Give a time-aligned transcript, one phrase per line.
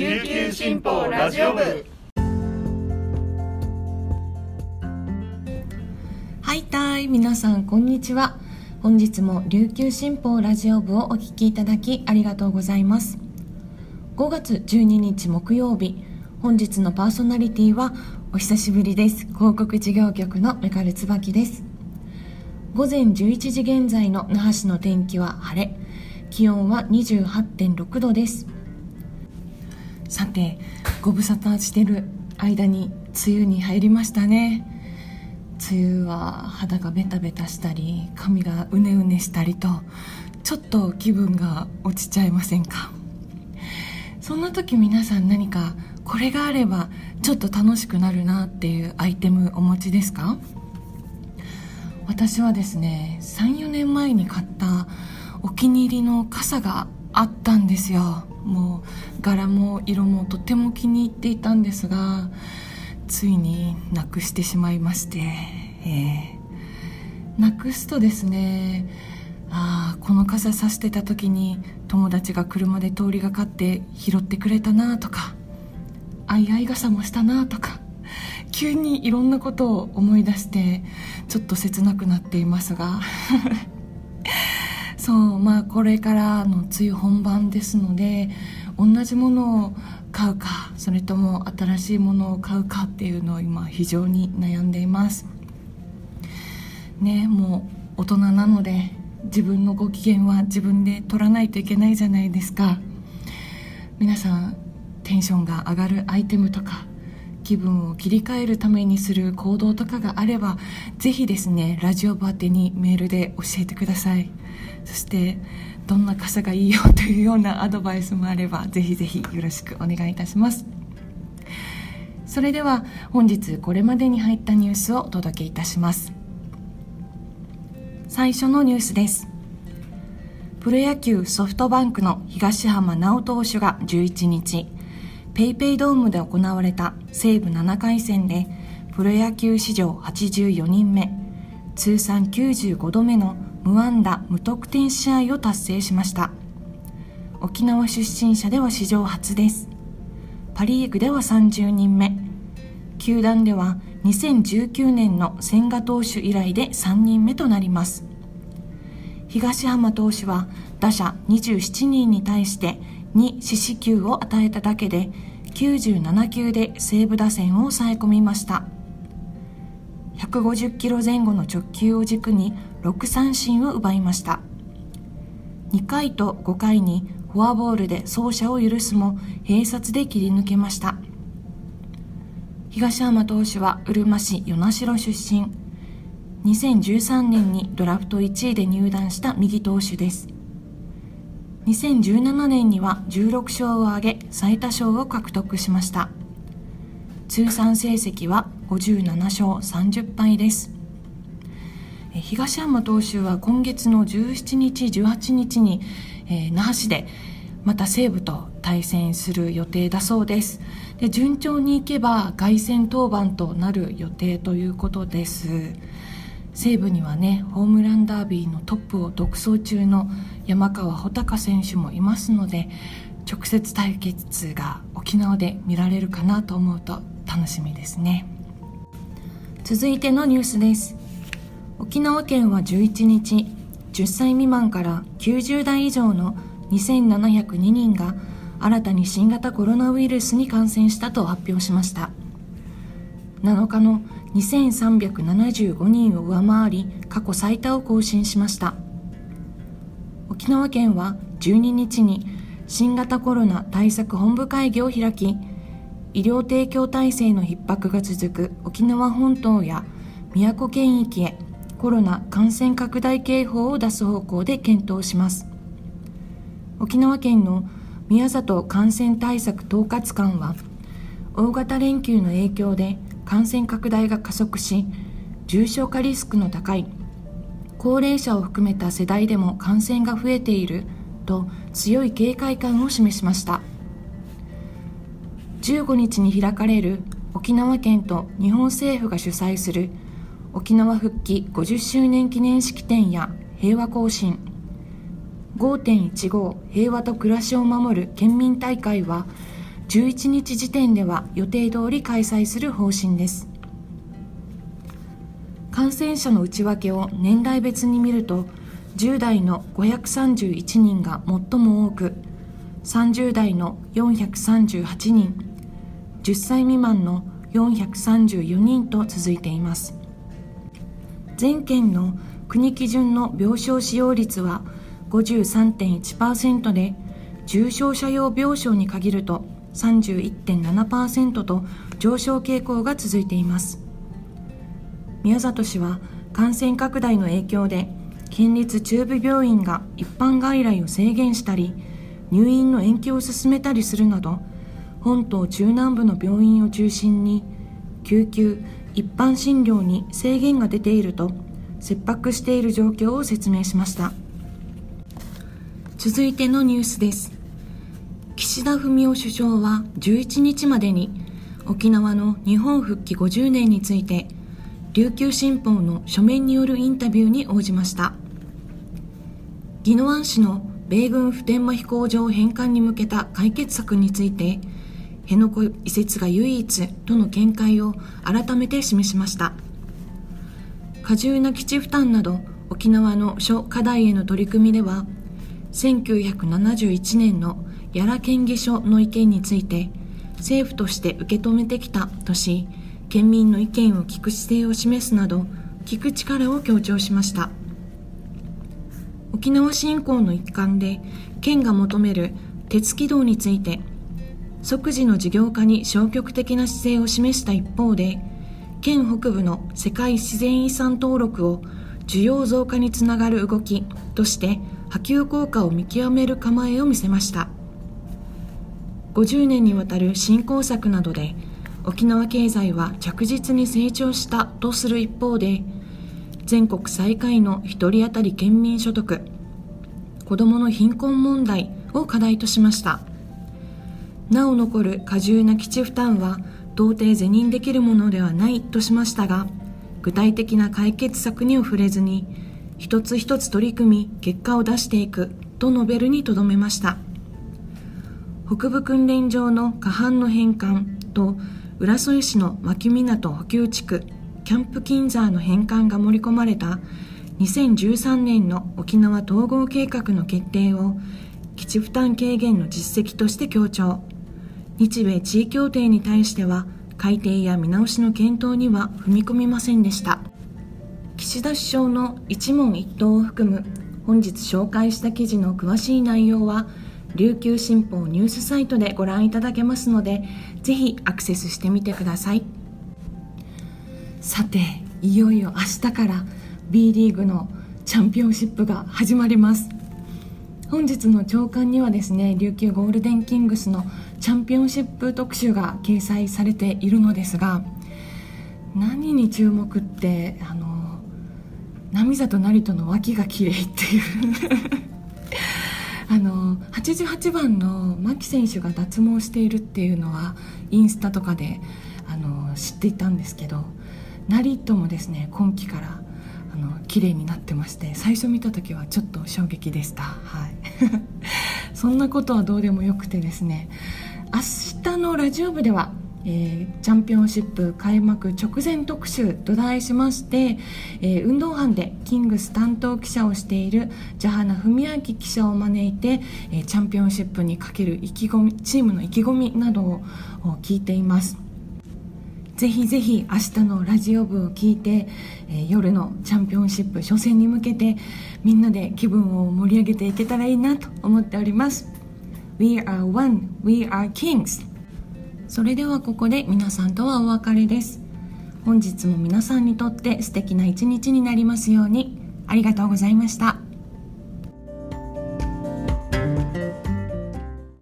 [0.00, 1.60] 琉球新報ラジオ部。
[6.40, 8.38] はいたい皆さんこんにちは。
[8.82, 13.18] 本日も琉球新報ラジオ部をお聞きいただきありがとうございます。
[14.16, 16.02] 5月12日木曜日
[16.40, 17.92] 本日のパーソナリティは
[18.32, 19.26] お久しぶりです。
[19.26, 21.62] 広告事業局のメカル椿です。
[22.72, 25.76] 午前11時現在の那覇市の天気は晴れ。
[26.30, 28.46] 気温は28.6度です。
[30.10, 30.58] さて
[31.00, 32.04] ご無沙汰してる
[32.36, 32.90] 間に
[33.26, 34.66] 梅雨に入りましたね。
[35.70, 39.68] 梅雨は肌がベタベタしたり髪がうねうねしたりと
[40.42, 42.90] ちょっと気分が落ちちゃいませんか？
[44.20, 46.88] そんな時皆さん何かこれがあれば
[47.22, 50.38] ちょっと楽しくなるなっていうアイテムお持ちですか？
[52.08, 54.88] 私はですね34年前に買った
[55.42, 58.24] お気に入りの傘があったんですよ。
[58.44, 58.82] も
[59.18, 62.30] う柄も色もとても気に入っていたんですが
[63.06, 65.18] ついになくしてしまいまして、
[65.84, 68.88] えー、なくすとですね
[69.50, 75.34] ああこの傘さしてた時に友達が車で通りがかって拾ってくれたなとか
[76.26, 77.80] あいあい傘もしたなとか
[78.52, 80.82] 急にいろんなことを思い出して
[81.28, 83.00] ちょっと切なくなっていますが。
[85.00, 88.28] そうまあこれからの梅雨本番ですので
[88.78, 89.72] 同じものを
[90.12, 95.24] 買うかそれとも新しいものを買うかっていうのを今非常に悩んでいます。
[97.00, 98.92] ねもう大人なので
[99.24, 102.78] 自分のご機嫌は自分で取らないといけないじゃないですか。
[103.98, 104.56] 皆さん
[105.02, 106.84] テンションが上がるアイテムとか
[107.50, 110.56] 気分を切り替えるためにする行動とかがあれば
[110.98, 114.30] ぜひですねラジオ部宛てにメールで教えてください。
[114.84, 115.36] そして
[115.88, 120.64] どんな傘がいいよというようなアドバイスもあればぜひぜひよろしくお願いいたします。
[122.24, 126.12] それでは本日これまでに入ったニュースをお届けいたします。
[128.06, 129.26] 最初のニュースです。
[130.60, 134.68] プロ野球ソフトバンクの東浜直投手が11日
[135.40, 138.46] ペイペイドームで行われた西武7回戦で
[138.94, 141.10] プロ野球史上84人目
[141.74, 146.30] 通算95度目の無安打無得点試合を達成しました。
[147.40, 149.70] 沖縄出身者では史上初です。
[150.52, 152.18] パ・リーグでは30人目。
[152.98, 158.04] 球団では2019年の千賀投手以来で3人目となります。
[159.28, 160.48] 東浜投手は
[160.80, 162.78] 打者27人に対して
[163.14, 165.10] 2四死球を与えただけで
[165.60, 168.64] 97球で西武打線を抑え込みました。
[170.16, 174.40] 150キロ前後の直球を軸に6三振を奪いました。
[175.72, 180.96] 2回と5回にフォアボールで走者を許すも併殺で切り抜けました。
[182.70, 185.46] 東浜投手はうるま市与那城出身。
[186.46, 190.39] 2013年にドラフト1位で入団した右投手です。
[191.66, 196.08] 2017年には16勝を挙げ最多勝を獲得しました。
[197.28, 200.70] 通算成績は57勝30敗です。
[202.12, 205.80] 東山投手は今月の17日18日に、
[206.26, 207.06] えー、那覇市で
[207.62, 210.60] また西武と対戦する予定だそうです。
[210.98, 215.72] で順調にいけば凱旋登板となる予定ということです。
[216.54, 220.10] 西武にはねホームランダービーのトップを独走中の
[220.46, 222.68] 山川穂高選手もいますので
[223.30, 228.26] 直接対決が沖縄で見られるかなと思うと楽しみですね。
[229.62, 230.96] 続いてのニュースです。
[231.78, 233.46] 沖縄県は11日
[233.92, 236.36] 10歳未満から90代以上の
[236.70, 238.14] 2702人が
[238.58, 242.10] 新たに新型コロナウイルスに感染したと発表しました。
[243.42, 244.02] 7日の
[244.34, 248.74] 2375人を上回り過去最多を更新しました。
[250.28, 252.26] 沖縄県は12日に
[252.66, 255.36] 新型コロナ対策本部会議を開き
[256.14, 259.84] 医療提供体制の逼迫が続く沖縄本島や
[260.34, 261.38] 宮古県域へ
[261.78, 265.46] コロナ感染拡大警報を出す方向で検討します。
[266.78, 267.68] 沖縄県の
[268.08, 270.54] 宮里感染対策統括官は
[271.34, 272.98] 大型連休の影響で
[273.30, 274.86] 感染拡大が加速し
[275.46, 276.84] 重症化リスクの高い
[277.78, 280.82] 高齢者を含めた世代でも感染が増えている
[281.26, 283.60] と強い警戒感を示しました。
[285.62, 289.90] 15日に開かれる沖縄県と日本政府が主催する
[290.52, 294.40] 沖縄復帰50周年記念式典や平和行進
[295.56, 299.28] 5.15平和と暮らしを守る県民大会は
[299.90, 303.48] 11日時点では予定通り開催する方針です。
[305.72, 308.46] 感染者の内訳を年代別に見ると
[308.96, 312.14] 10代の531人が最も多く
[312.84, 315.34] 30代の438人
[316.22, 319.98] 10歳未満の434人と続いています。
[321.36, 322.16] 全県の
[322.46, 324.62] 国基準の病床使用率は
[325.08, 326.94] 53.1%で
[327.46, 331.64] 重症者用病床に限ると31.7%と
[331.98, 333.78] 上昇傾向が続いています。
[335.22, 336.00] 宮里氏は
[336.32, 337.88] 感染拡大の影響で
[338.30, 341.74] 県立中部病院が一般外来を制限したり
[342.30, 344.40] 入院の延期を進めたりするなど
[345.00, 347.42] 本島中南部の病院を中心に
[348.04, 348.62] 救急
[348.94, 351.32] 一般診療に制限が出ていると
[351.80, 354.12] 切迫している状況を説明しました。
[355.96, 357.39] 続いてのニュースです。
[358.40, 361.10] 岸田文雄首相は11日までに
[361.66, 364.28] 沖縄の日本復帰50年について
[364.94, 368.14] 琉球新報の書面によるインタビューに応じました。
[369.84, 374.58] 宜野湾市の米軍普天間飛行場返還に向けた解決策について
[375.24, 377.92] 辺野古移設が唯一との見解を
[378.24, 379.52] 改めて示しました。
[381.02, 382.40] 過重な基地負担など
[382.70, 385.04] 沖縄の諸課題への取り組みでは
[385.72, 389.90] 1971年の屋良県議所の意見について
[390.38, 392.66] 政府として受け止めてきたとし
[393.08, 395.46] 県民の意見を聞く姿勢を示すなど
[395.84, 397.50] 聞く力を強調しました。
[399.40, 401.00] 沖縄振興の一環で
[401.40, 402.34] 県が求める
[402.68, 403.80] 鉄軌道について
[404.60, 408.18] 即時の事業化に消極的な姿勢を示した一方で
[408.82, 411.62] 県北部の世界自然遺産登録を
[412.06, 413.84] 需要増加につながる動き
[414.14, 414.58] として
[414.90, 417.48] 波及効果を見極める構えを見せました。
[419.14, 421.34] 50年にわたる振興策などで
[421.84, 425.62] 沖縄経済は着実に成長したとする一方で
[426.44, 429.20] 全国最下位の1人当たり県民所得
[430.24, 433.00] 子どもの貧困問題を課題としました。
[434.30, 436.38] なお残る過重な基地負担は
[436.74, 439.48] 到底是認できるものではないとしましたが
[440.02, 442.26] 具体的な解決策には触れずに
[442.78, 446.96] 一つ一つ取り組み結果を出していくと述べるにとどめました。
[448.52, 451.36] 北部訓練場の過半の返還と
[451.78, 454.02] 浦添市の牧港補給地区
[454.42, 456.80] キャンプキンザーの返還が盛り込まれた
[457.38, 460.96] 2013年の沖縄統合計画の決定を
[461.54, 464.02] 基地負担軽減の実績として強調。
[464.78, 470.18] 日米地位協定に対しては改定や見直しの検討には踏み込みませんでした。
[471.16, 473.64] 岸田首相の一問一答を含む
[474.08, 476.66] 本日紹介した記事の詳しい内容は
[477.14, 480.24] 琉球新報ニュースサイトでご覧いただけますので
[480.62, 482.44] ぜひアクセスしてみてください。
[484.20, 484.60] さて
[485.02, 486.24] いよいよ明日から
[486.70, 487.48] B リーグの
[487.84, 489.68] チャンピオンシップが始まります。
[490.70, 493.84] 本日の朝刊にはですね琉球ゴールデンキングスの
[494.20, 497.64] チャンピオンシップ特集が掲載されているのですが
[498.76, 501.00] 何に注目ってあの
[501.90, 504.90] 波里成人の脇が綺麗っていう。
[506.10, 510.34] あの88番の牧選手が脱毛しているっていうのは
[510.72, 511.60] インスタとかで
[512.08, 513.64] あの知っていたんですけど
[514.28, 516.00] 成ともですね今季から
[516.52, 520.50] あの綺麗になってまして最初見た時はちょっと衝撃でした、はい、
[521.74, 523.68] そんなことはどうでもよくてですね
[524.34, 525.92] 明日のラジオ部では
[526.24, 530.58] えー、チャンピオンシップ開幕直前特集と題しまして、
[531.00, 536.20] えー、運動班でキングス担当記者をしているジャハナ文明記者を招いて、
[536.52, 540.02] えー、チャンピオンシップにかける意気込みチームの意気込みなどを
[540.62, 541.38] 聞いています。
[542.56, 545.08] ぜひぜひ明日のラジオ部を聞いて、
[545.48, 547.96] え夜のチャンピオンシップ初戦に向けて
[548.44, 551.88] みんなで気分を盛り上げていけたらいいなと思っております。
[552.58, 554.69] We are one, we are kings.
[555.50, 558.00] それではここで皆さんとはお別れです。
[558.64, 562.20] 本日も皆さんにとって素敵な一日になりますように。
[562.46, 563.59] ありがとうございました。